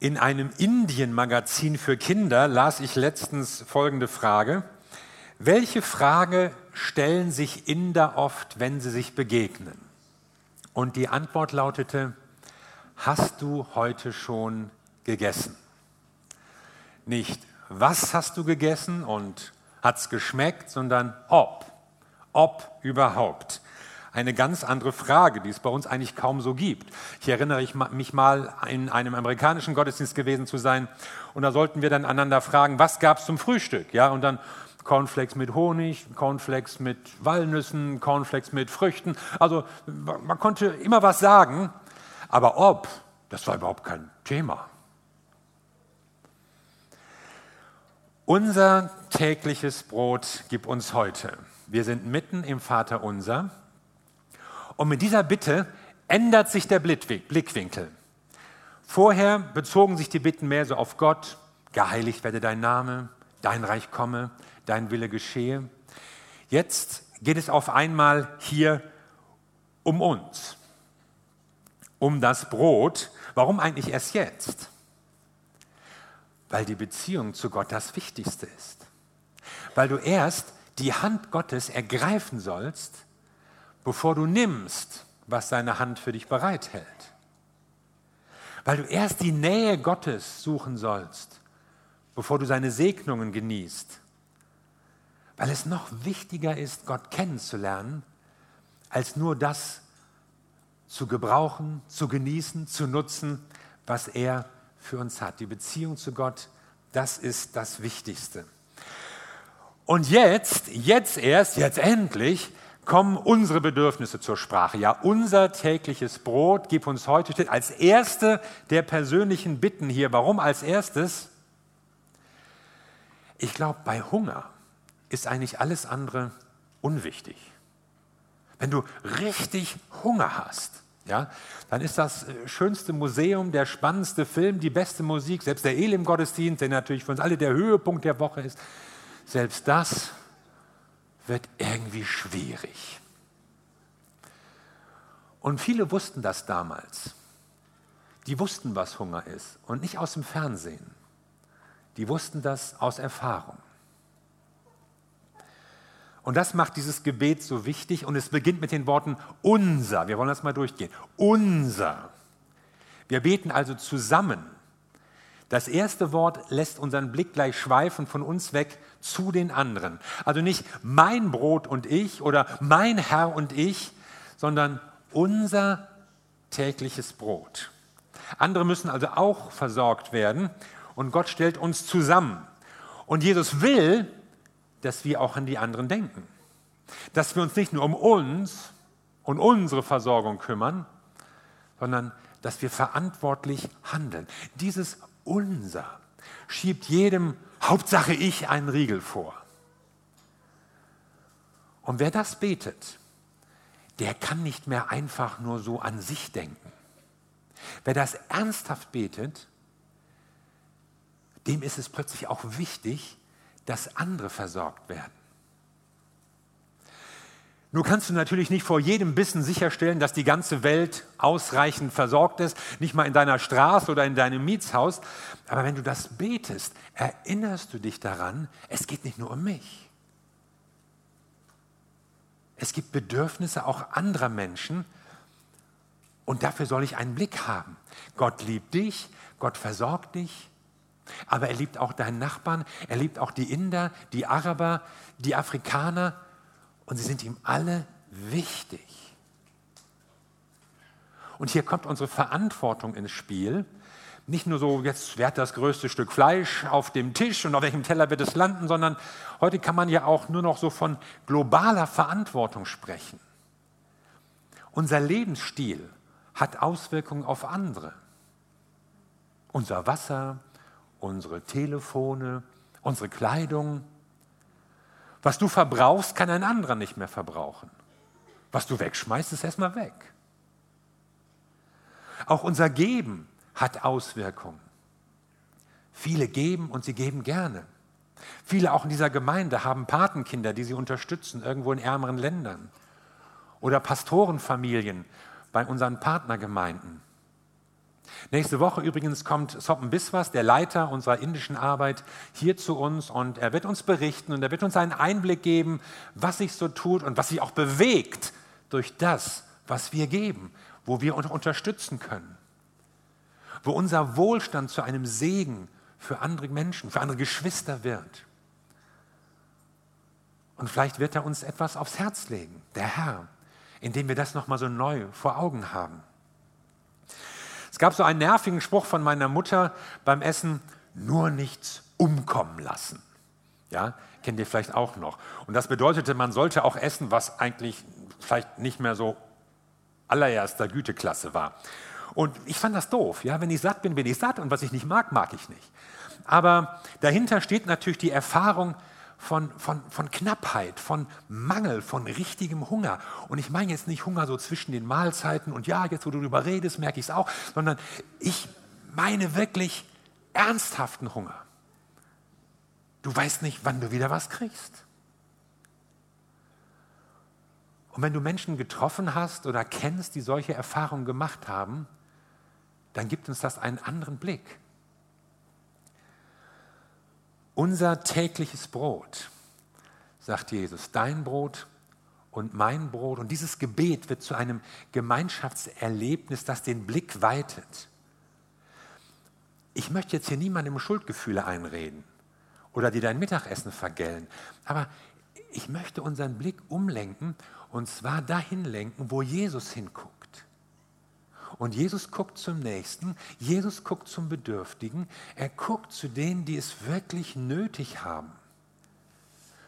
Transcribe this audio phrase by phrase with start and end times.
[0.00, 4.62] In einem Indien-Magazin für Kinder las ich letztens folgende Frage.
[5.40, 9.76] Welche Frage stellen sich Inder oft, wenn sie sich begegnen?
[10.72, 12.12] Und die Antwort lautete,
[12.96, 14.70] hast du heute schon
[15.02, 15.56] gegessen?
[17.04, 19.52] Nicht, was hast du gegessen und
[19.82, 21.66] hat es geschmeckt, sondern ob,
[22.32, 23.60] ob überhaupt
[24.12, 26.92] eine ganz andere Frage, die es bei uns eigentlich kaum so gibt.
[27.20, 30.88] Ich erinnere mich mal, in einem amerikanischen Gottesdienst gewesen zu sein
[31.34, 33.92] und da sollten wir dann einander fragen, was gab es zum Frühstück?
[33.92, 34.38] Ja, und dann
[34.84, 39.16] Cornflakes mit Honig, Cornflakes mit Walnüssen, Cornflakes mit Früchten.
[39.38, 41.70] Also man konnte immer was sagen,
[42.28, 42.88] aber ob,
[43.28, 44.68] das war überhaupt kein Thema.
[48.24, 51.36] Unser tägliches Brot gib uns heute.
[51.66, 53.50] Wir sind mitten im Vater unser
[54.78, 55.66] und mit dieser Bitte
[56.06, 57.90] ändert sich der Blickwinkel.
[58.86, 61.36] Vorher bezogen sich die Bitten mehr so auf Gott,
[61.72, 63.10] geheiligt werde dein Name,
[63.42, 64.30] dein Reich komme,
[64.64, 65.68] dein Wille geschehe.
[66.48, 68.80] Jetzt geht es auf einmal hier
[69.82, 70.56] um uns,
[71.98, 73.10] um das Brot.
[73.34, 74.70] Warum eigentlich erst jetzt?
[76.50, 78.86] Weil die Beziehung zu Gott das Wichtigste ist.
[79.74, 83.04] Weil du erst die Hand Gottes ergreifen sollst,
[83.84, 86.84] bevor du nimmst, was seine Hand für dich bereithält.
[88.64, 91.40] Weil du erst die Nähe Gottes suchen sollst,
[92.14, 94.00] bevor du seine Segnungen genießt.
[95.36, 98.02] Weil es noch wichtiger ist, Gott kennenzulernen,
[98.90, 99.80] als nur das
[100.88, 103.44] zu gebrauchen, zu genießen, zu nutzen,
[103.86, 104.46] was er
[104.78, 105.40] für uns hat.
[105.40, 106.48] Die Beziehung zu Gott,
[106.92, 108.44] das ist das Wichtigste.
[109.84, 112.50] Und jetzt, jetzt erst, jetzt endlich,
[112.88, 114.78] kommen unsere Bedürfnisse zur Sprache.
[114.78, 120.10] Ja, unser tägliches Brot, gib uns heute, als erste der persönlichen Bitten hier.
[120.10, 121.28] Warum als erstes?
[123.36, 124.44] Ich glaube, bei Hunger
[125.10, 126.30] ist eigentlich alles andere
[126.80, 127.36] unwichtig.
[128.58, 128.82] Wenn du
[129.20, 131.30] richtig Hunger hast, ja,
[131.68, 136.62] dann ist das äh, schönste Museum, der spannendste Film, die beste Musik, selbst der Elim-Gottesdienst,
[136.62, 138.58] der natürlich für uns alle der Höhepunkt der Woche ist,
[139.26, 140.10] selbst das
[141.28, 143.00] wird irgendwie schwierig.
[145.40, 147.14] Und viele wussten das damals.
[148.26, 150.90] Die wussten, was Hunger ist und nicht aus dem Fernsehen.
[151.96, 153.56] Die wussten das aus Erfahrung.
[156.22, 160.08] Und das macht dieses Gebet so wichtig und es beginnt mit den Worten unser.
[160.08, 160.90] Wir wollen das mal durchgehen.
[161.16, 162.10] Unser.
[163.08, 164.44] Wir beten also zusammen
[165.48, 169.98] das erste Wort lässt unseren Blick gleich schweifen von uns weg zu den anderen.
[170.24, 173.92] Also nicht mein Brot und ich oder mein Herr und ich,
[174.36, 175.88] sondern unser
[176.50, 177.70] tägliches Brot.
[178.36, 180.50] Andere müssen also auch versorgt werden
[180.94, 182.46] und Gott stellt uns zusammen.
[183.06, 184.06] Und Jesus will,
[184.82, 186.26] dass wir auch an die anderen denken.
[187.14, 188.70] Dass wir uns nicht nur um uns
[189.22, 190.84] und unsere Versorgung kümmern,
[191.80, 194.26] sondern dass wir verantwortlich handeln.
[194.56, 194.98] Dieses
[195.28, 196.00] unser
[196.48, 199.34] schiebt jedem Hauptsache ich einen Riegel vor.
[201.82, 202.98] Und wer das betet,
[203.98, 206.72] der kann nicht mehr einfach nur so an sich denken.
[207.84, 209.48] Wer das ernsthaft betet,
[211.46, 213.16] dem ist es plötzlich auch wichtig,
[213.66, 215.17] dass andere versorgt werden.
[217.70, 222.40] Nur kannst du natürlich nicht vor jedem Bissen sicherstellen, dass die ganze Welt ausreichend versorgt
[222.40, 225.02] ist, nicht mal in deiner Straße oder in deinem Mietshaus.
[225.48, 229.90] Aber wenn du das betest, erinnerst du dich daran, es geht nicht nur um mich.
[232.56, 234.86] Es gibt Bedürfnisse auch anderer Menschen
[236.24, 237.76] und dafür soll ich einen Blick haben.
[238.16, 240.48] Gott liebt dich, Gott versorgt dich,
[241.26, 244.82] aber er liebt auch deinen Nachbarn, er liebt auch die Inder, die Araber,
[245.18, 246.14] die Afrikaner
[246.88, 249.14] und sie sind ihm alle wichtig.
[251.38, 253.66] Und hier kommt unsere Verantwortung ins Spiel.
[254.26, 257.82] Nicht nur so, jetzt wird das größte Stück Fleisch auf dem Tisch und auf welchem
[257.82, 258.96] Teller wird es landen, sondern
[259.40, 260.96] heute kann man ja auch nur noch so von
[261.26, 263.20] globaler Verantwortung sprechen.
[264.72, 265.90] Unser Lebensstil
[266.34, 267.92] hat Auswirkungen auf andere.
[269.52, 270.38] Unser Wasser,
[271.00, 272.42] unsere Telefone,
[272.80, 273.84] unsere Kleidung,
[275.22, 277.70] was du verbrauchst, kann ein anderer nicht mehr verbrauchen.
[278.52, 279.92] Was du wegschmeißt, ist erstmal weg.
[282.26, 284.60] Auch unser Geben hat Auswirkungen.
[285.92, 287.66] Viele geben und sie geben gerne.
[288.44, 292.70] Viele auch in dieser Gemeinde haben Patenkinder, die sie unterstützen, irgendwo in ärmeren Ländern.
[293.60, 295.04] Oder Pastorenfamilien
[295.52, 297.00] bei unseren Partnergemeinden.
[298.30, 303.38] Nächste Woche übrigens kommt Soppen Biswas, der Leiter unserer indischen Arbeit, hier zu uns und
[303.38, 305.80] er wird uns berichten und er wird uns einen Einblick geben,
[306.14, 308.32] was sich so tut und was sich auch bewegt
[308.70, 310.52] durch das, was wir geben,
[310.84, 312.36] wo wir uns unterstützen können,
[313.62, 315.68] wo unser Wohlstand zu einem Segen
[315.98, 318.24] für andere Menschen, für andere Geschwister wird.
[320.56, 323.28] Und vielleicht wird er uns etwas aufs Herz legen, der Herr,
[323.80, 326.02] indem wir das nochmal so neu vor Augen haben.
[327.78, 329.72] Es gab so einen nervigen Spruch von meiner Mutter
[330.04, 330.60] beim Essen,
[330.94, 333.00] nur nichts umkommen lassen.
[333.70, 333.94] Ja,
[334.24, 335.16] kennt ihr vielleicht auch noch.
[335.46, 337.84] Und das bedeutete, man sollte auch essen, was eigentlich
[338.18, 339.16] vielleicht nicht mehr so
[340.08, 341.54] allererster Güteklasse war.
[342.14, 343.22] Und ich fand das doof.
[343.22, 345.48] Ja, wenn ich satt bin, bin ich satt und was ich nicht mag, mag ich
[345.48, 345.70] nicht.
[346.24, 348.74] Aber dahinter steht natürlich die Erfahrung,
[349.18, 353.00] von, von, von Knappheit, von Mangel, von richtigem Hunger.
[353.28, 356.18] Und ich meine jetzt nicht Hunger so zwischen den Mahlzeiten und ja, jetzt wo du
[356.18, 357.78] darüber redest, merke ich es auch, sondern
[358.20, 358.48] ich
[358.94, 359.84] meine wirklich
[360.32, 361.34] ernsthaften Hunger.
[363.02, 364.84] Du weißt nicht, wann du wieder was kriegst.
[367.90, 371.88] Und wenn du Menschen getroffen hast oder kennst, die solche Erfahrungen gemacht haben,
[372.92, 374.58] dann gibt uns das einen anderen Blick.
[377.58, 379.30] Unser tägliches Brot,
[380.20, 381.66] sagt Jesus, dein Brot
[382.30, 383.18] und mein Brot.
[383.18, 384.60] Und dieses Gebet wird zu einem
[384.92, 387.88] Gemeinschaftserlebnis, das den Blick weitet.
[389.74, 392.04] Ich möchte jetzt hier niemandem Schuldgefühle einreden
[392.74, 394.28] oder dir dein Mittagessen vergällen,
[394.64, 394.86] aber
[395.50, 397.34] ich möchte unseren Blick umlenken
[397.72, 400.17] und zwar dahin lenken, wo Jesus hinguckt.
[401.56, 406.86] Und Jesus guckt zum Nächsten, Jesus guckt zum Bedürftigen, er guckt zu denen, die es
[406.86, 408.30] wirklich nötig haben.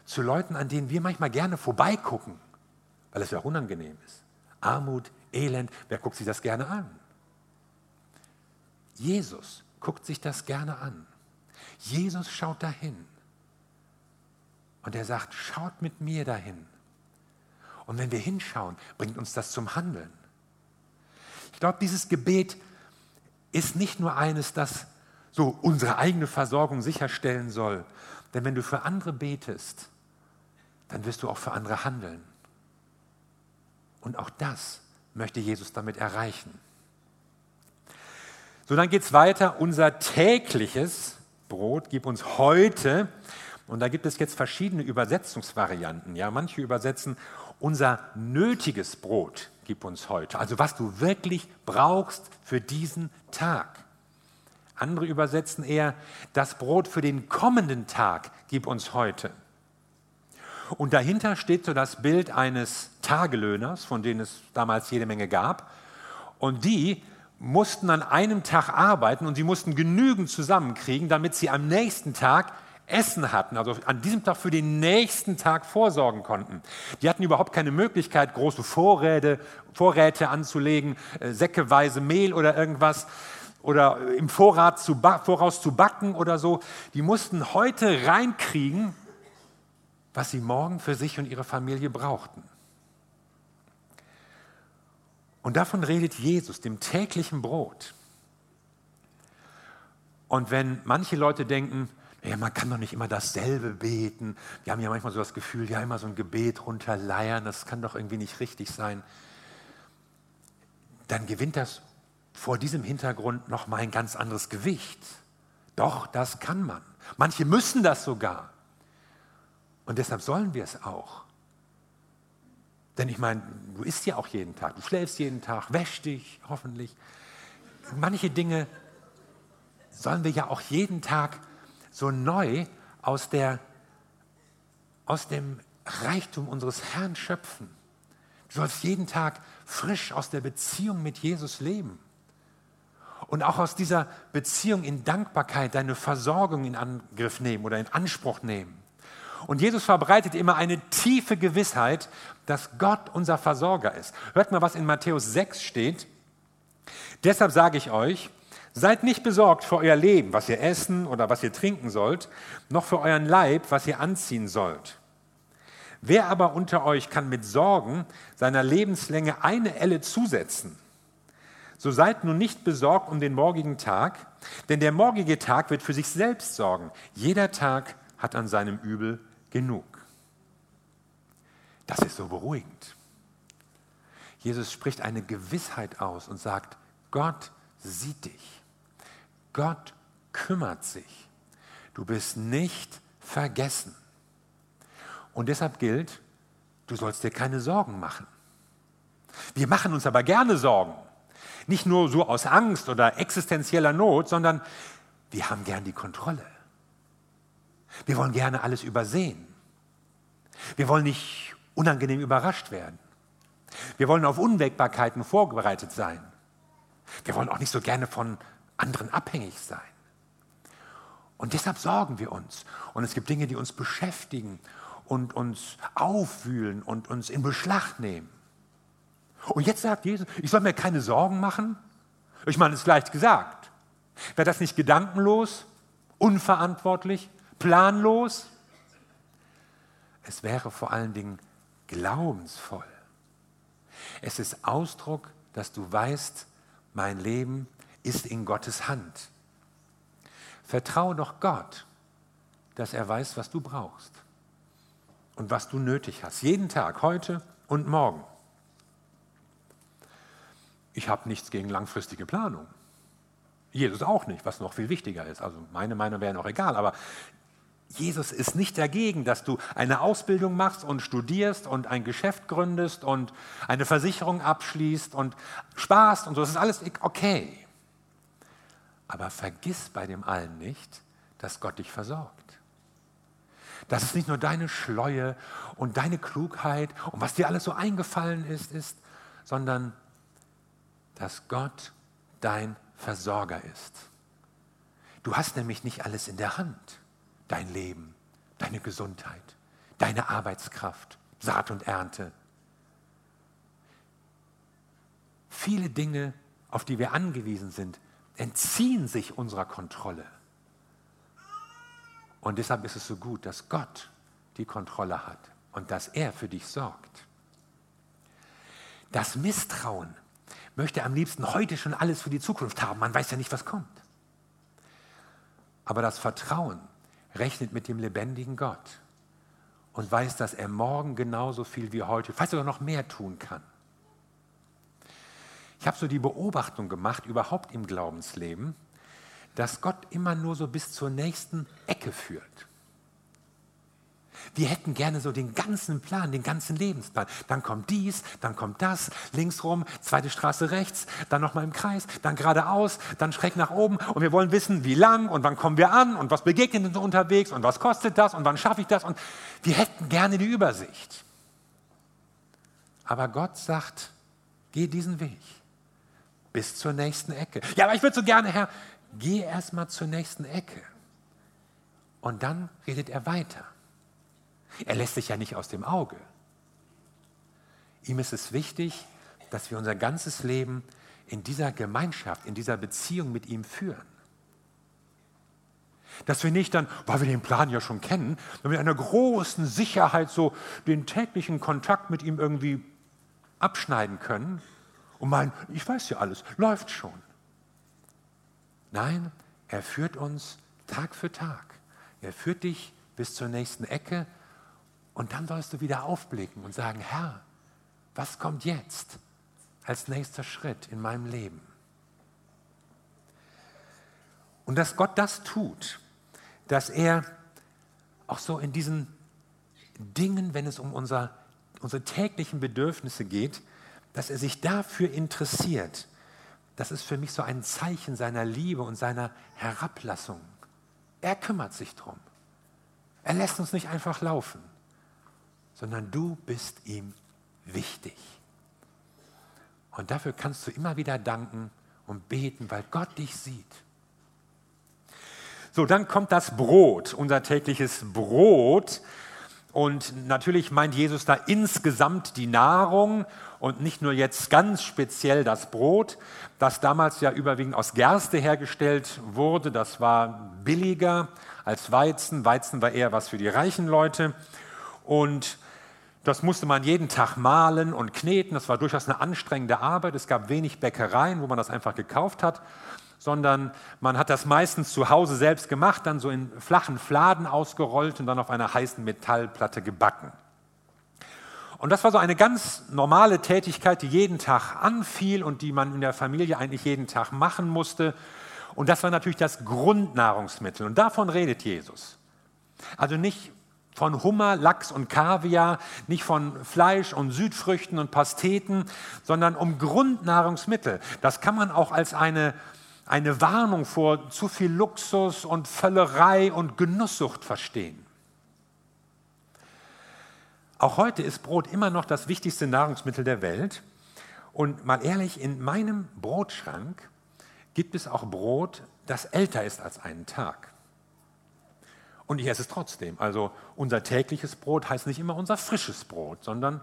[0.04, 2.38] Zu Leuten, an denen wir manchmal gerne vorbeigucken,
[3.12, 4.22] weil es ja auch unangenehm ist.
[4.60, 6.90] Armut, Elend, wer guckt sich das gerne an?
[8.96, 11.06] Jesus guckt sich das gerne an.
[11.78, 13.06] Jesus schaut dahin.
[14.82, 16.66] Und er sagt, schaut mit mir dahin.
[17.86, 20.12] Und wenn wir hinschauen, bringt uns das zum Handeln.
[21.60, 22.56] Ich glaube, dieses Gebet
[23.52, 24.86] ist nicht nur eines, das
[25.30, 27.84] so unsere eigene Versorgung sicherstellen soll.
[28.32, 29.90] Denn wenn du für andere betest,
[30.88, 32.24] dann wirst du auch für andere handeln.
[34.00, 34.80] Und auch das
[35.12, 36.58] möchte Jesus damit erreichen.
[38.66, 39.60] So, dann geht es weiter.
[39.60, 41.16] Unser tägliches
[41.50, 43.06] Brot gib uns heute.
[43.66, 46.16] Und da gibt es jetzt verschiedene Übersetzungsvarianten.
[46.16, 47.18] Ja, manche übersetzen
[47.58, 50.40] unser nötiges Brot gib uns heute.
[50.40, 53.68] Also was du wirklich brauchst für diesen Tag.
[54.74, 55.94] Andere übersetzen eher,
[56.32, 59.30] das Brot für den kommenden Tag gib uns heute.
[60.76, 65.70] Und dahinter steht so das Bild eines Tagelöhners, von denen es damals jede Menge gab.
[66.40, 67.04] Und die
[67.38, 72.54] mussten an einem Tag arbeiten und sie mussten genügend zusammenkriegen, damit sie am nächsten Tag
[72.90, 76.62] Essen hatten, also an diesem Tag für den nächsten Tag vorsorgen konnten.
[77.02, 79.38] Die hatten überhaupt keine Möglichkeit, große Vorräte,
[79.72, 83.06] Vorräte anzulegen, äh, säckeweise Mehl oder irgendwas
[83.62, 84.94] oder im Vorrat zu
[85.24, 86.60] voraus zu backen oder so.
[86.94, 88.94] Die mussten heute reinkriegen,
[90.14, 92.42] was sie morgen für sich und ihre Familie brauchten.
[95.42, 97.94] Und davon redet Jesus, dem täglichen Brot.
[100.28, 101.88] Und wenn manche Leute denken,
[102.22, 104.36] ja, man kann doch nicht immer dasselbe beten.
[104.64, 107.80] Wir haben ja manchmal so das Gefühl, ja, immer so ein Gebet runterleiern, das kann
[107.80, 109.02] doch irgendwie nicht richtig sein.
[111.08, 111.80] Dann gewinnt das
[112.32, 115.00] vor diesem Hintergrund nochmal ein ganz anderes Gewicht.
[115.76, 116.82] Doch, das kann man.
[117.16, 118.50] Manche müssen das sogar.
[119.86, 121.24] Und deshalb sollen wir es auch.
[122.98, 123.42] Denn ich meine,
[123.74, 126.94] du isst ja auch jeden Tag, du schläfst jeden Tag, wäschst dich hoffentlich.
[127.96, 128.66] Manche Dinge
[129.90, 131.40] sollen wir ja auch jeden Tag
[131.90, 132.66] so neu
[133.02, 133.58] aus, der,
[135.06, 137.68] aus dem Reichtum unseres Herrn schöpfen.
[138.48, 141.98] Du sollst jeden Tag frisch aus der Beziehung mit Jesus leben.
[143.28, 148.42] Und auch aus dieser Beziehung in Dankbarkeit deine Versorgung in Angriff nehmen oder in Anspruch
[148.42, 148.76] nehmen.
[149.46, 152.08] Und Jesus verbreitet immer eine tiefe Gewissheit,
[152.46, 154.14] dass Gott unser Versorger ist.
[154.34, 156.06] Hört mal, was in Matthäus 6 steht.
[157.24, 158.30] Deshalb sage ich euch,
[158.72, 162.28] Seid nicht besorgt für euer Leben, was ihr essen oder was ihr trinken sollt,
[162.68, 164.98] noch für euren Leib, was ihr anziehen sollt.
[166.02, 170.78] Wer aber unter euch kann mit Sorgen seiner Lebenslänge eine Elle zusetzen?
[171.78, 174.18] So seid nun nicht besorgt um den morgigen Tag,
[174.68, 176.90] denn der morgige Tag wird für sich selbst sorgen.
[177.14, 179.18] Jeder Tag hat an seinem Übel
[179.50, 179.84] genug.
[181.86, 182.94] Das ist so beruhigend.
[184.40, 186.76] Jesus spricht eine Gewissheit aus und sagt,
[187.10, 188.59] Gott sieht dich.
[189.52, 189.94] Gott
[190.32, 191.28] kümmert sich.
[191.94, 193.94] Du bist nicht vergessen.
[195.32, 196.20] Und deshalb gilt,
[196.86, 198.26] du sollst dir keine Sorgen machen.
[199.54, 200.94] Wir machen uns aber gerne Sorgen.
[201.66, 204.60] Nicht nur so aus Angst oder existenzieller Not, sondern
[205.30, 206.44] wir haben gern die Kontrolle.
[208.06, 209.46] Wir wollen gerne alles übersehen.
[210.76, 212.98] Wir wollen nicht unangenehm überrascht werden.
[213.96, 216.20] Wir wollen auf Unwägbarkeiten vorbereitet sein.
[217.24, 218.38] Wir wollen auch nicht so gerne von
[218.80, 219.80] anderen abhängig sein.
[221.36, 222.64] Und deshalb sorgen wir uns.
[222.92, 224.58] Und es gibt Dinge, die uns beschäftigen
[225.06, 228.28] und uns aufwühlen und uns in Beschlag nehmen.
[229.48, 231.78] Und jetzt sagt Jesus, ich soll mir keine Sorgen machen.
[232.46, 233.70] Ich meine, es ist leicht gesagt.
[234.36, 235.64] Wäre das nicht gedankenlos,
[236.18, 238.46] unverantwortlich, planlos?
[240.24, 241.38] Es wäre vor allen Dingen
[241.86, 242.84] glaubensvoll.
[244.20, 246.46] Es ist Ausdruck, dass du weißt,
[246.92, 247.66] mein Leben
[248.02, 249.30] ist in Gottes Hand.
[250.64, 251.86] Vertraue doch Gott,
[252.74, 254.12] dass er weiß, was du brauchst
[255.36, 256.42] und was du nötig hast.
[256.42, 258.24] Jeden Tag, heute und morgen.
[260.92, 262.66] Ich habe nichts gegen langfristige Planung.
[263.72, 265.40] Jesus auch nicht, was noch viel wichtiger ist.
[265.40, 266.92] Also meine Meinung wäre noch egal, aber
[267.96, 273.02] Jesus ist nicht dagegen, dass du eine Ausbildung machst und studierst und ein Geschäft gründest
[273.02, 273.32] und
[273.66, 275.36] eine Versicherung abschließt und
[275.74, 276.40] sparst und so.
[276.40, 277.66] Das ist alles okay.
[279.10, 281.02] Aber vergiss bei dem allen nicht,
[281.38, 282.58] dass Gott dich versorgt.
[283.88, 285.36] Dass es nicht nur deine Schleue
[285.74, 288.96] und deine Klugheit und was dir alles so eingefallen ist, ist,
[289.44, 289.92] sondern
[291.16, 291.92] dass Gott
[292.40, 293.96] dein Versorger ist.
[295.24, 297.00] Du hast nämlich nicht alles in der Hand
[297.48, 298.14] dein Leben,
[298.58, 299.56] deine Gesundheit,
[299.98, 302.30] deine Arbeitskraft, Saat und Ernte.
[305.48, 306.32] Viele Dinge,
[306.70, 307.98] auf die wir angewiesen sind,
[308.40, 310.24] entziehen sich unserer Kontrolle.
[312.40, 314.08] Und deshalb ist es so gut, dass Gott
[314.56, 315.38] die Kontrolle hat
[315.72, 317.26] und dass er für dich sorgt.
[319.12, 320.14] Das Misstrauen
[320.74, 322.98] möchte am liebsten heute schon alles für die Zukunft haben.
[322.98, 323.86] Man weiß ja nicht, was kommt.
[325.84, 326.80] Aber das Vertrauen
[327.34, 329.00] rechnet mit dem lebendigen Gott
[329.92, 333.62] und weiß, dass er morgen genauso viel wie heute, vielleicht sogar noch mehr tun kann.
[335.80, 338.74] Ich habe so die Beobachtung gemacht, überhaupt im Glaubensleben,
[339.54, 342.66] dass Gott immer nur so bis zur nächsten Ecke führt.
[344.54, 347.26] Wir hätten gerne so den ganzen Plan, den ganzen Lebensplan.
[347.46, 352.06] Dann kommt dies, dann kommt das, links rum, zweite Straße rechts, dann nochmal im Kreis,
[352.20, 353.96] dann geradeaus, dann schräg nach oben.
[353.96, 356.96] Und wir wollen wissen, wie lang und wann kommen wir an und was begegnet uns
[356.96, 359.02] unterwegs und was kostet das und wann schaffe ich das.
[359.04, 359.18] Und
[359.62, 361.24] wir hätten gerne die Übersicht.
[363.04, 364.10] Aber Gott sagt,
[364.72, 365.38] geh diesen Weg
[366.52, 367.60] bis zur nächsten Ecke.
[367.76, 368.68] Ja, aber ich würde so gerne, Herr,
[369.18, 370.82] geh erst mal zur nächsten Ecke.
[372.20, 373.64] Und dann redet er weiter.
[374.84, 376.16] Er lässt sich ja nicht aus dem Auge.
[378.04, 379.06] Ihm ist es wichtig,
[379.50, 380.82] dass wir unser ganzes Leben
[381.26, 384.06] in dieser Gemeinschaft, in dieser Beziehung mit ihm führen.
[386.26, 390.30] Dass wir nicht dann, weil wir den Plan ja schon kennen, mit einer großen Sicherheit
[390.30, 390.54] so
[390.86, 392.84] den täglichen Kontakt mit ihm irgendwie
[393.58, 394.60] abschneiden können
[395.20, 397.22] und meinen, ich weiß ja alles, läuft schon.
[398.90, 399.30] Nein,
[399.68, 400.58] er führt uns
[400.88, 401.74] Tag für Tag.
[402.22, 404.26] Er führt dich bis zur nächsten Ecke
[405.14, 407.42] und dann sollst du wieder aufblicken und sagen, Herr,
[408.14, 409.18] was kommt jetzt
[409.84, 411.60] als nächster Schritt in meinem Leben?
[414.64, 416.00] Und dass Gott das tut,
[416.66, 417.24] dass er
[418.26, 419.06] auch so in diesen
[419.98, 421.36] Dingen, wenn es um unser,
[421.80, 423.60] unsere täglichen Bedürfnisse geht,
[424.12, 426.08] dass er sich dafür interessiert,
[426.76, 430.40] das ist für mich so ein Zeichen seiner Liebe und seiner Herablassung.
[431.20, 432.18] Er kümmert sich drum.
[433.22, 434.60] Er lässt uns nicht einfach laufen
[435.80, 437.14] sondern du bist ihm
[437.64, 438.16] wichtig.
[439.92, 441.70] Und dafür kannst du immer wieder danken
[442.06, 443.64] und beten, weil Gott dich sieht.
[445.72, 449.00] So, dann kommt das Brot, unser tägliches Brot.
[449.72, 453.24] Und natürlich meint Jesus da insgesamt die Nahrung
[453.60, 456.18] und nicht nur jetzt ganz speziell das Brot,
[456.58, 459.70] das damals ja überwiegend aus Gerste hergestellt wurde.
[459.70, 461.28] Das war billiger
[461.64, 462.44] als Weizen.
[462.44, 464.34] Weizen war eher was für die reichen Leute.
[465.04, 465.58] Und
[466.24, 468.54] das musste man jeden Tag mahlen und kneten.
[468.54, 470.14] Das war durchaus eine anstrengende Arbeit.
[470.14, 472.62] Es gab wenig Bäckereien, wo man das einfach gekauft hat,
[473.18, 478.20] sondern man hat das meistens zu Hause selbst gemacht, dann so in flachen Fladen ausgerollt
[478.20, 480.32] und dann auf einer heißen Metallplatte gebacken.
[481.80, 485.94] Und das war so eine ganz normale Tätigkeit, die jeden Tag anfiel und die man
[485.94, 488.12] in der Familie eigentlich jeden Tag machen musste.
[488.74, 490.84] Und das war natürlich das Grundnahrungsmittel.
[490.84, 492.18] Und davon redet Jesus.
[492.98, 493.50] Also nicht
[493.94, 498.84] von Hummer, Lachs und Kaviar, nicht von Fleisch und Südfrüchten und Pasteten,
[499.22, 501.00] sondern um Grundnahrungsmittel.
[501.22, 502.52] Das kann man auch als eine,
[503.06, 508.04] eine Warnung vor zu viel Luxus und Völlerei und Genusssucht verstehen.
[510.80, 513.82] Auch heute ist Brot immer noch das wichtigste Nahrungsmittel der Welt.
[514.54, 517.06] Und mal ehrlich, in meinem Brotschrank
[517.74, 520.72] gibt es auch Brot, das älter ist als einen Tag.
[522.26, 523.16] Und ich esse es trotzdem.
[523.20, 526.80] Also unser tägliches Brot heißt nicht immer unser frisches Brot, sondern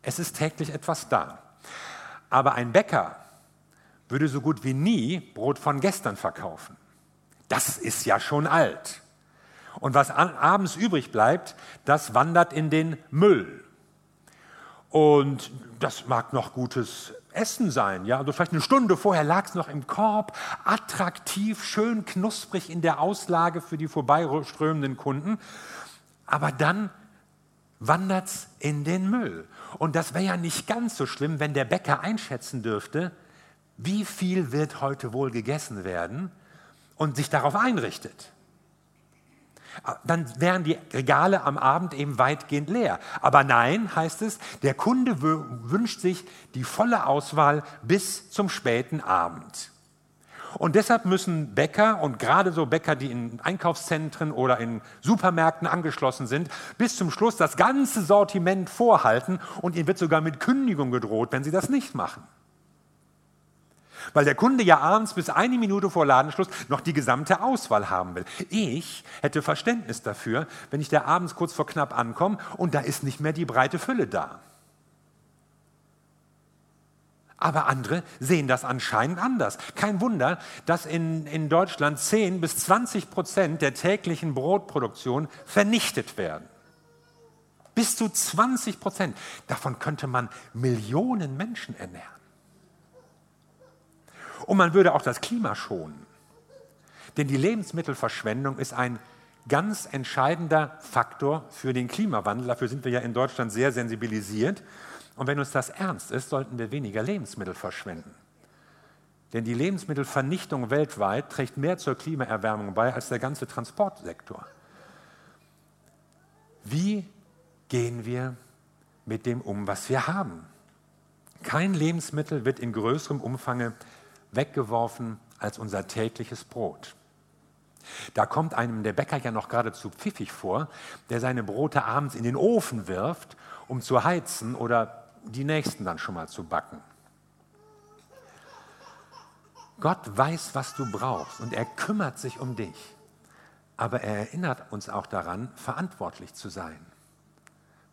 [0.00, 1.38] es ist täglich etwas da.
[2.30, 3.16] Aber ein Bäcker
[4.08, 6.78] würde so gut wie nie Brot von gestern verkaufen.
[7.48, 9.02] Das ist ja schon alt.
[9.80, 13.64] Und was abends übrig bleibt, das wandert in den Müll.
[14.90, 15.50] Und
[15.80, 18.04] das mag noch gutes Essen sein.
[18.04, 18.18] Ja?
[18.18, 23.00] Also vielleicht eine Stunde vorher lag es noch im Korb, attraktiv, schön knusprig in der
[23.00, 25.38] Auslage für die vorbeiströmenden Kunden.
[26.26, 26.90] Aber dann
[27.80, 29.48] wandert es in den Müll.
[29.78, 33.10] Und das wäre ja nicht ganz so schlimm, wenn der Bäcker einschätzen dürfte,
[33.76, 36.30] wie viel wird heute wohl gegessen werden
[36.94, 38.30] und sich darauf einrichtet
[40.04, 42.98] dann wären die Regale am Abend eben weitgehend leer.
[43.20, 49.70] Aber nein, heißt es, der Kunde wünscht sich die volle Auswahl bis zum späten Abend.
[50.58, 56.26] Und deshalb müssen Bäcker und gerade so Bäcker, die in Einkaufszentren oder in Supermärkten angeschlossen
[56.28, 61.32] sind, bis zum Schluss das ganze Sortiment vorhalten und ihnen wird sogar mit Kündigung gedroht,
[61.32, 62.22] wenn sie das nicht machen
[64.12, 68.14] weil der Kunde ja abends bis eine Minute vor Ladenschluss noch die gesamte Auswahl haben
[68.14, 68.24] will.
[68.50, 73.02] Ich hätte Verständnis dafür, wenn ich da abends kurz vor knapp ankomme und da ist
[73.02, 74.40] nicht mehr die breite Fülle da.
[77.44, 79.58] Aber andere sehen das anscheinend anders.
[79.74, 86.48] Kein Wunder, dass in, in Deutschland 10 bis 20 Prozent der täglichen Brotproduktion vernichtet werden.
[87.74, 89.16] Bis zu 20 Prozent.
[89.46, 92.08] Davon könnte man Millionen Menschen ernähren.
[94.46, 96.06] Und man würde auch das Klima schonen.
[97.16, 98.98] Denn die Lebensmittelverschwendung ist ein
[99.48, 102.46] ganz entscheidender Faktor für den Klimawandel.
[102.46, 104.62] Dafür sind wir ja in Deutschland sehr sensibilisiert.
[105.16, 108.14] Und wenn uns das ernst ist, sollten wir weniger Lebensmittel verschwenden.
[109.32, 114.46] Denn die Lebensmittelvernichtung weltweit trägt mehr zur Klimaerwärmung bei als der ganze Transportsektor.
[116.64, 117.06] Wie
[117.68, 118.36] gehen wir
[119.06, 120.46] mit dem um, was wir haben?
[121.42, 123.74] Kein Lebensmittel wird in größerem Umfang
[124.36, 126.94] weggeworfen als unser tägliches Brot.
[128.14, 130.68] Da kommt einem der Bäcker ja noch geradezu pfiffig vor,
[131.10, 133.36] der seine Brote abends in den Ofen wirft,
[133.68, 136.80] um zu heizen oder die nächsten dann schon mal zu backen.
[139.80, 142.94] Gott weiß, was du brauchst und er kümmert sich um dich.
[143.76, 146.78] Aber er erinnert uns auch daran, verantwortlich zu sein.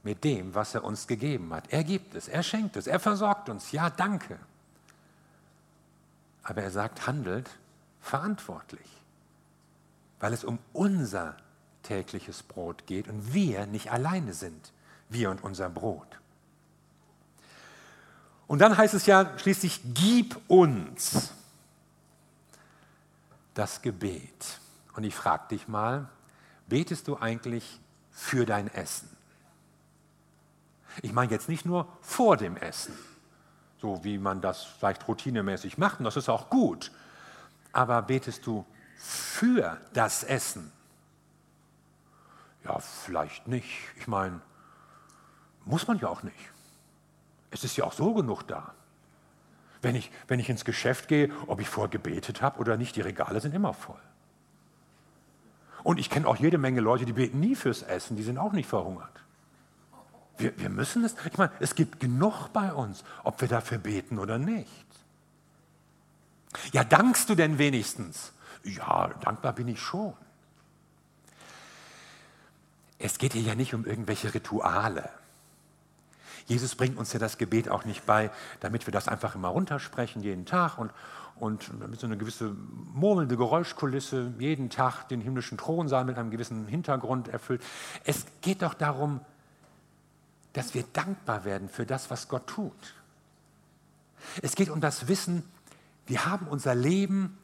[0.04, 1.71] Mit dem, was er uns gegeben hat.
[1.71, 3.71] Er gibt es, er schenkt es, er versorgt uns.
[3.71, 4.39] Ja, danke.
[6.52, 7.50] Aber er sagt, handelt
[8.02, 8.86] verantwortlich,
[10.20, 11.38] weil es um unser
[11.82, 14.74] tägliches Brot geht und wir nicht alleine sind,
[15.08, 16.20] wir und unser Brot.
[18.48, 21.32] Und dann heißt es ja schließlich, gib uns
[23.54, 24.60] das Gebet.
[24.98, 26.10] Und ich frage dich mal,
[26.68, 27.80] betest du eigentlich
[28.12, 29.08] für dein Essen?
[31.02, 32.94] Ich meine jetzt nicht nur vor dem Essen
[33.82, 36.91] so wie man das vielleicht routinemäßig macht, und das ist auch gut.
[37.74, 38.65] Aber betest du
[38.96, 40.72] für das Essen?
[42.63, 43.80] Ja, vielleicht nicht.
[43.98, 44.39] Ich meine,
[45.65, 46.38] muss man ja auch nicht.
[47.50, 48.74] Es ist ja auch so genug da.
[49.82, 53.02] Wenn ich, wenn ich ins Geschäft gehe, ob ich vorher gebetet habe oder nicht, die
[53.02, 54.00] Regale sind immer voll.
[55.82, 58.52] Und ich kenne auch jede Menge Leute, die beten nie fürs Essen, die sind auch
[58.52, 59.24] nicht verhungert.
[60.41, 64.19] Wir, wir müssen es, ich meine, es gibt genug bei uns, ob wir dafür beten
[64.19, 64.86] oder nicht.
[66.73, 68.34] Ja, dankst du denn wenigstens?
[68.63, 70.13] Ja, dankbar bin ich schon.
[72.99, 75.10] Es geht hier ja nicht um irgendwelche Rituale.
[76.45, 80.21] Jesus bringt uns ja das Gebet auch nicht bei, damit wir das einfach immer runtersprechen
[80.21, 80.91] jeden Tag und,
[81.39, 86.67] und mit so einer gewissen murmelnde Geräuschkulisse jeden Tag den himmlischen Thronsaal mit einem gewissen
[86.67, 87.63] Hintergrund erfüllt.
[88.04, 89.21] Es geht doch darum,
[90.54, 92.94] dass wir dankbar werden für das, was Gott tut.
[94.42, 95.44] Es geht um das Wissen,
[96.08, 97.38] wir haben unser Leben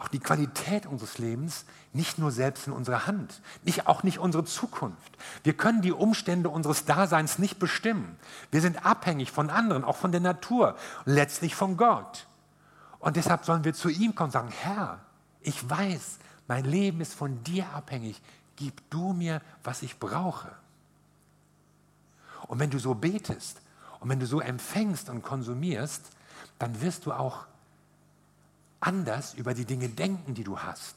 [0.00, 4.44] auch die Qualität unseres Lebens nicht nur selbst in unserer Hand, nicht, auch nicht unsere
[4.44, 5.18] Zukunft.
[5.42, 8.16] Wir können die Umstände unseres Daseins nicht bestimmen.
[8.50, 12.26] Wir sind abhängig von anderen, auch von der Natur letztlich von Gott.
[12.98, 15.00] Und deshalb sollen wir zu ihm kommen und sagen, Herr,
[15.42, 16.18] ich weiß,
[16.48, 18.20] mein Leben ist von dir abhängig.
[18.56, 20.48] Gib du mir, was ich brauche.
[22.50, 23.60] Und wenn du so betest
[24.00, 26.10] und wenn du so empfängst und konsumierst,
[26.58, 27.46] dann wirst du auch
[28.80, 30.96] anders über die Dinge denken, die du hast.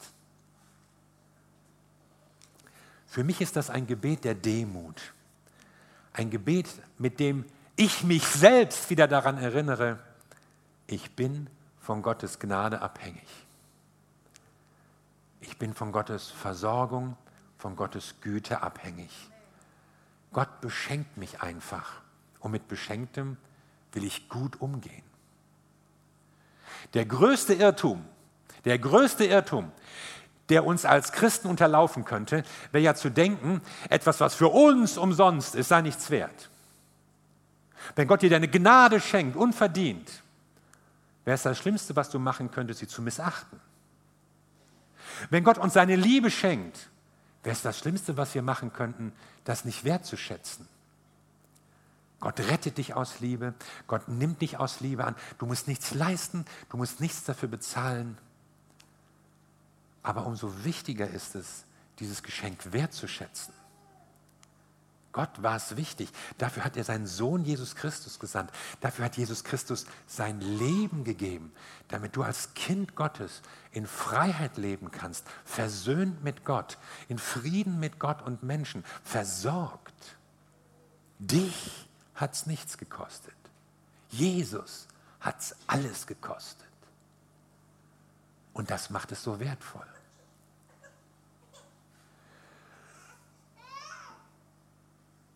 [3.06, 5.14] Für mich ist das ein Gebet der Demut.
[6.12, 10.00] Ein Gebet, mit dem ich mich selbst wieder daran erinnere,
[10.88, 11.48] ich bin
[11.80, 13.28] von Gottes Gnade abhängig.
[15.40, 17.16] Ich bin von Gottes Versorgung,
[17.60, 19.30] von Gottes Güte abhängig.
[20.34, 22.02] Gott beschenkt mich einfach
[22.40, 23.38] und mit Beschenktem
[23.94, 25.04] will ich gut umgehen.
[26.94, 28.04] Der größte Irrtum,
[28.66, 29.72] der größte Irrtum,
[30.50, 35.56] der uns als Christen unterlaufen könnte, wäre ja zu denken, etwas, was für uns umsonst
[35.56, 36.50] ist, sei nichts wert.
[37.96, 40.24] Wenn Gott dir deine Gnade schenkt, unverdient,
[41.26, 43.60] wäre es das Schlimmste, was du machen könntest, sie zu missachten.
[45.30, 46.90] Wenn Gott uns seine Liebe schenkt,
[47.44, 50.68] wäre es das Schlimmste, was wir machen könnten, das nicht wertzuschätzen.
[52.20, 53.54] Gott rettet dich aus Liebe,
[53.86, 55.16] Gott nimmt dich aus Liebe an.
[55.40, 58.18] Du musst nichts leisten, du musst nichts dafür bezahlen.
[60.04, 61.66] Aber umso wichtiger ist es,
[62.00, 63.54] dieses Geschenk wertzuschätzen.
[65.14, 66.10] Gott war es wichtig.
[66.40, 68.52] Dafür hat er seinen Sohn Jesus Christus gesandt.
[68.82, 71.54] Dafür hat Jesus Christus sein Leben gegeben,
[71.88, 78.00] damit du als Kind Gottes in Freiheit leben kannst, versöhnt mit Gott, in Frieden mit
[78.00, 79.94] Gott und Menschen, versorgt.
[81.20, 83.34] Dich hat es nichts gekostet.
[84.10, 84.88] Jesus
[85.20, 86.68] hat es alles gekostet.
[88.54, 89.93] Und das macht es so wertvoll.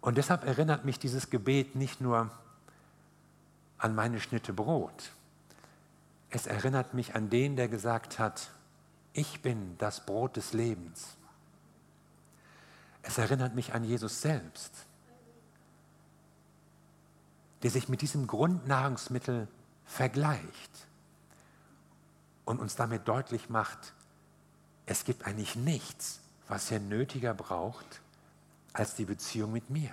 [0.07, 2.31] Und deshalb erinnert mich dieses Gebet nicht nur
[3.77, 5.11] an meine Schnitte Brot.
[6.29, 8.49] Es erinnert mich an den, der gesagt hat,
[9.11, 11.17] ich bin das Brot des Lebens.
[13.01, 14.71] Es erinnert mich an Jesus selbst,
[17.63, 19.49] der sich mit diesem Grundnahrungsmittel
[19.83, 20.87] vergleicht
[22.45, 23.91] und uns damit deutlich macht,
[24.85, 27.99] es gibt eigentlich nichts, was er nötiger braucht
[28.77, 29.91] als die Beziehung mit mir.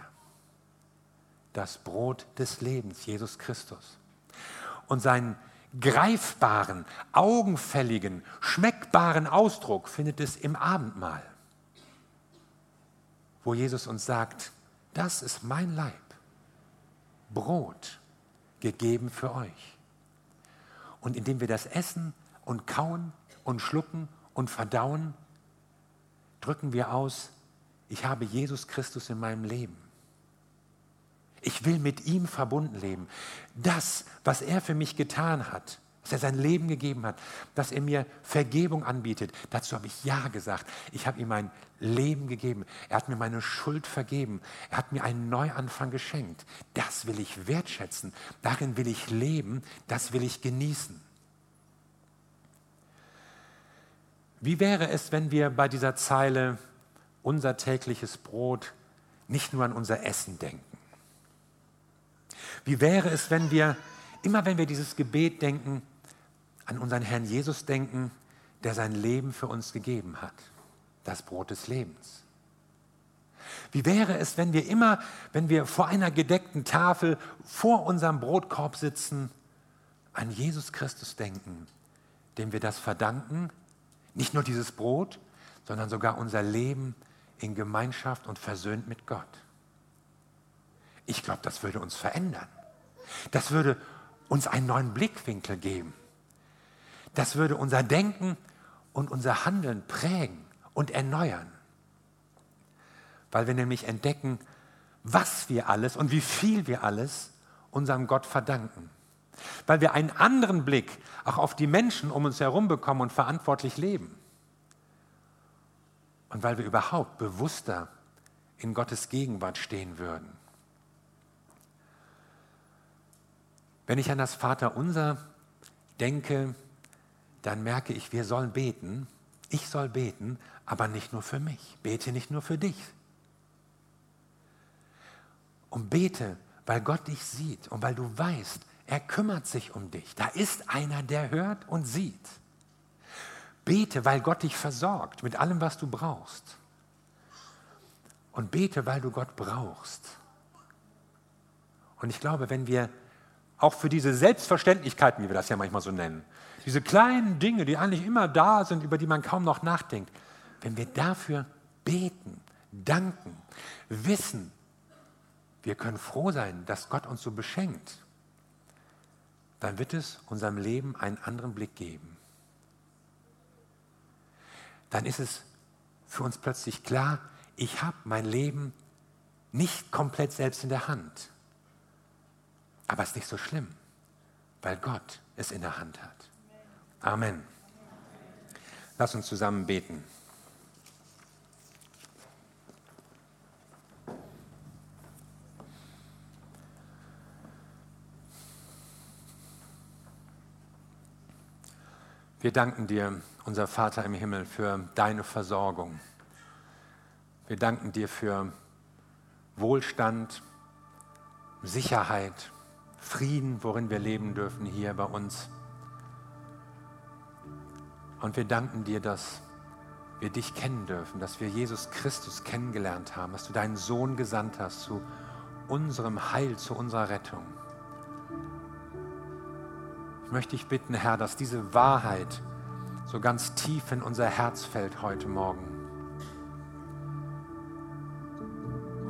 [1.52, 3.96] Das Brot des Lebens, Jesus Christus.
[4.88, 5.36] Und seinen
[5.80, 11.22] greifbaren, augenfälligen, schmeckbaren Ausdruck findet es im Abendmahl,
[13.42, 14.52] wo Jesus uns sagt,
[14.92, 15.94] das ist mein Leib,
[17.30, 18.00] Brot
[18.60, 19.78] gegeben für euch.
[21.00, 25.14] Und indem wir das essen und kauen und schlucken und verdauen,
[26.40, 27.30] drücken wir aus,
[27.94, 29.76] ich habe Jesus Christus in meinem Leben.
[31.42, 33.06] Ich will mit ihm verbunden leben.
[33.54, 37.16] Das, was er für mich getan hat, dass er sein Leben gegeben hat,
[37.54, 40.66] dass er mir Vergebung anbietet, dazu habe ich Ja gesagt.
[40.90, 42.66] Ich habe ihm mein Leben gegeben.
[42.88, 44.40] Er hat mir meine Schuld vergeben.
[44.70, 46.44] Er hat mir einen Neuanfang geschenkt.
[46.74, 48.12] Das will ich wertschätzen.
[48.42, 49.62] Darin will ich leben.
[49.86, 51.00] Das will ich genießen.
[54.40, 56.58] Wie wäre es, wenn wir bei dieser Zeile
[57.24, 58.72] unser tägliches Brot
[59.26, 60.78] nicht nur an unser Essen denken?
[62.64, 63.76] Wie wäre es, wenn wir,
[64.22, 65.82] immer wenn wir dieses Gebet denken,
[66.66, 68.12] an unseren Herrn Jesus denken,
[68.62, 70.34] der sein Leben für uns gegeben hat,
[71.02, 72.22] das Brot des Lebens?
[73.72, 75.00] Wie wäre es, wenn wir immer,
[75.32, 79.30] wenn wir vor einer gedeckten Tafel vor unserem Brotkorb sitzen,
[80.12, 81.66] an Jesus Christus denken,
[82.38, 83.50] dem wir das verdanken,
[84.14, 85.18] nicht nur dieses Brot,
[85.66, 86.94] sondern sogar unser Leben
[87.38, 89.26] in Gemeinschaft und versöhnt mit Gott.
[91.06, 92.48] Ich glaube, das würde uns verändern.
[93.30, 93.76] Das würde
[94.28, 95.92] uns einen neuen Blickwinkel geben.
[97.14, 98.36] Das würde unser Denken
[98.92, 101.50] und unser Handeln prägen und erneuern.
[103.30, 104.38] Weil wir nämlich entdecken,
[105.02, 107.30] was wir alles und wie viel wir alles
[107.70, 108.88] unserem Gott verdanken.
[109.66, 113.76] Weil wir einen anderen Blick auch auf die Menschen um uns herum bekommen und verantwortlich
[113.76, 114.16] leben
[116.34, 117.88] und weil wir überhaupt bewusster
[118.58, 120.28] in Gottes Gegenwart stehen würden.
[123.86, 125.16] Wenn ich an das Vaterunser
[126.00, 126.56] denke,
[127.42, 129.06] dann merke ich, wir sollen beten.
[129.48, 131.78] Ich soll beten, aber nicht nur für mich.
[131.84, 132.76] Bete nicht nur für dich.
[135.70, 140.16] Und bete, weil Gott dich sieht und weil du weißt, er kümmert sich um dich.
[140.16, 142.28] Da ist einer, der hört und sieht.
[143.64, 146.56] Bete, weil Gott dich versorgt mit allem, was du brauchst.
[148.32, 150.08] Und bete, weil du Gott brauchst.
[152.00, 152.90] Und ich glaube, wenn wir
[153.58, 156.24] auch für diese Selbstverständlichkeiten, wie wir das ja manchmal so nennen,
[156.66, 160.10] diese kleinen Dinge, die eigentlich immer da sind, über die man kaum noch nachdenkt,
[160.60, 161.46] wenn wir dafür
[161.84, 162.40] beten,
[162.72, 163.36] danken,
[163.88, 164.50] wissen,
[165.62, 167.98] wir können froh sein, dass Gott uns so beschenkt,
[169.60, 172.16] dann wird es unserem Leben einen anderen Blick geben.
[174.94, 175.42] Dann ist es
[176.06, 177.18] für uns plötzlich klar,
[177.56, 178.72] ich habe mein Leben
[179.50, 181.30] nicht komplett selbst in der Hand.
[182.86, 183.66] Aber es ist nicht so schlimm,
[184.62, 186.14] weil Gott es in der Hand hat.
[187.00, 187.42] Amen.
[188.96, 190.04] Lass uns zusammen beten.
[202.38, 206.00] Wir danken dir, unser Vater im Himmel, für deine Versorgung.
[207.46, 208.52] Wir danken dir für
[209.56, 210.42] Wohlstand,
[211.62, 212.50] Sicherheit,
[212.98, 215.48] Frieden, worin wir leben dürfen hier bei uns.
[218.20, 219.42] Und wir danken dir, dass
[220.20, 224.58] wir dich kennen dürfen, dass wir Jesus Christus kennengelernt haben, dass du deinen Sohn gesandt
[224.58, 225.02] hast zu
[225.68, 227.42] unserem Heil, zu unserer Rettung.
[230.24, 232.40] Ich möchte dich bitten, Herr, dass diese Wahrheit
[233.06, 235.64] so ganz tief in unser Herz fällt heute Morgen.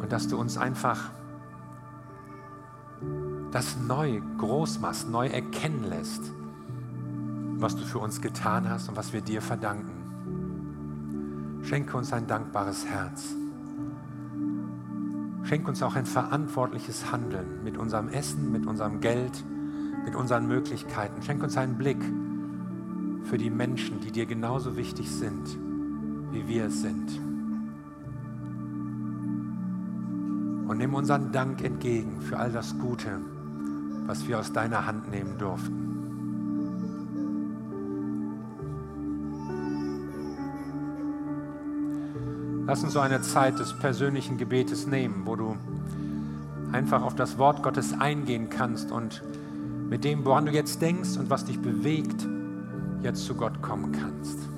[0.01, 1.11] Und dass du uns einfach
[3.51, 6.35] das neu groß machst, neu erkennen lässt
[7.65, 9.93] was du für uns getan hast und was wir dir verdanken.
[11.63, 13.35] Schenke uns ein dankbares Herz.
[15.45, 19.45] Schenke uns auch ein verantwortliches Handeln mit unserem Essen, mit unserem Geld,
[20.05, 21.23] mit unseren Möglichkeiten.
[21.23, 22.03] Schenke uns einen Blick
[23.35, 25.59] für die Menschen, die dir genauso wichtig sind,
[26.31, 27.19] wie wir es sind.
[30.69, 33.19] Und nimm unseren Dank entgegen für all das Gute,
[34.07, 35.81] was wir aus deiner Hand nehmen durften.
[42.69, 45.57] Lass uns so eine Zeit des persönlichen Gebetes nehmen, wo du
[46.71, 49.25] einfach auf das Wort Gottes eingehen kannst und
[49.91, 52.29] mit dem, woran du jetzt denkst und was dich bewegt,
[53.05, 54.54] jetzt zu Gott kommen kannst.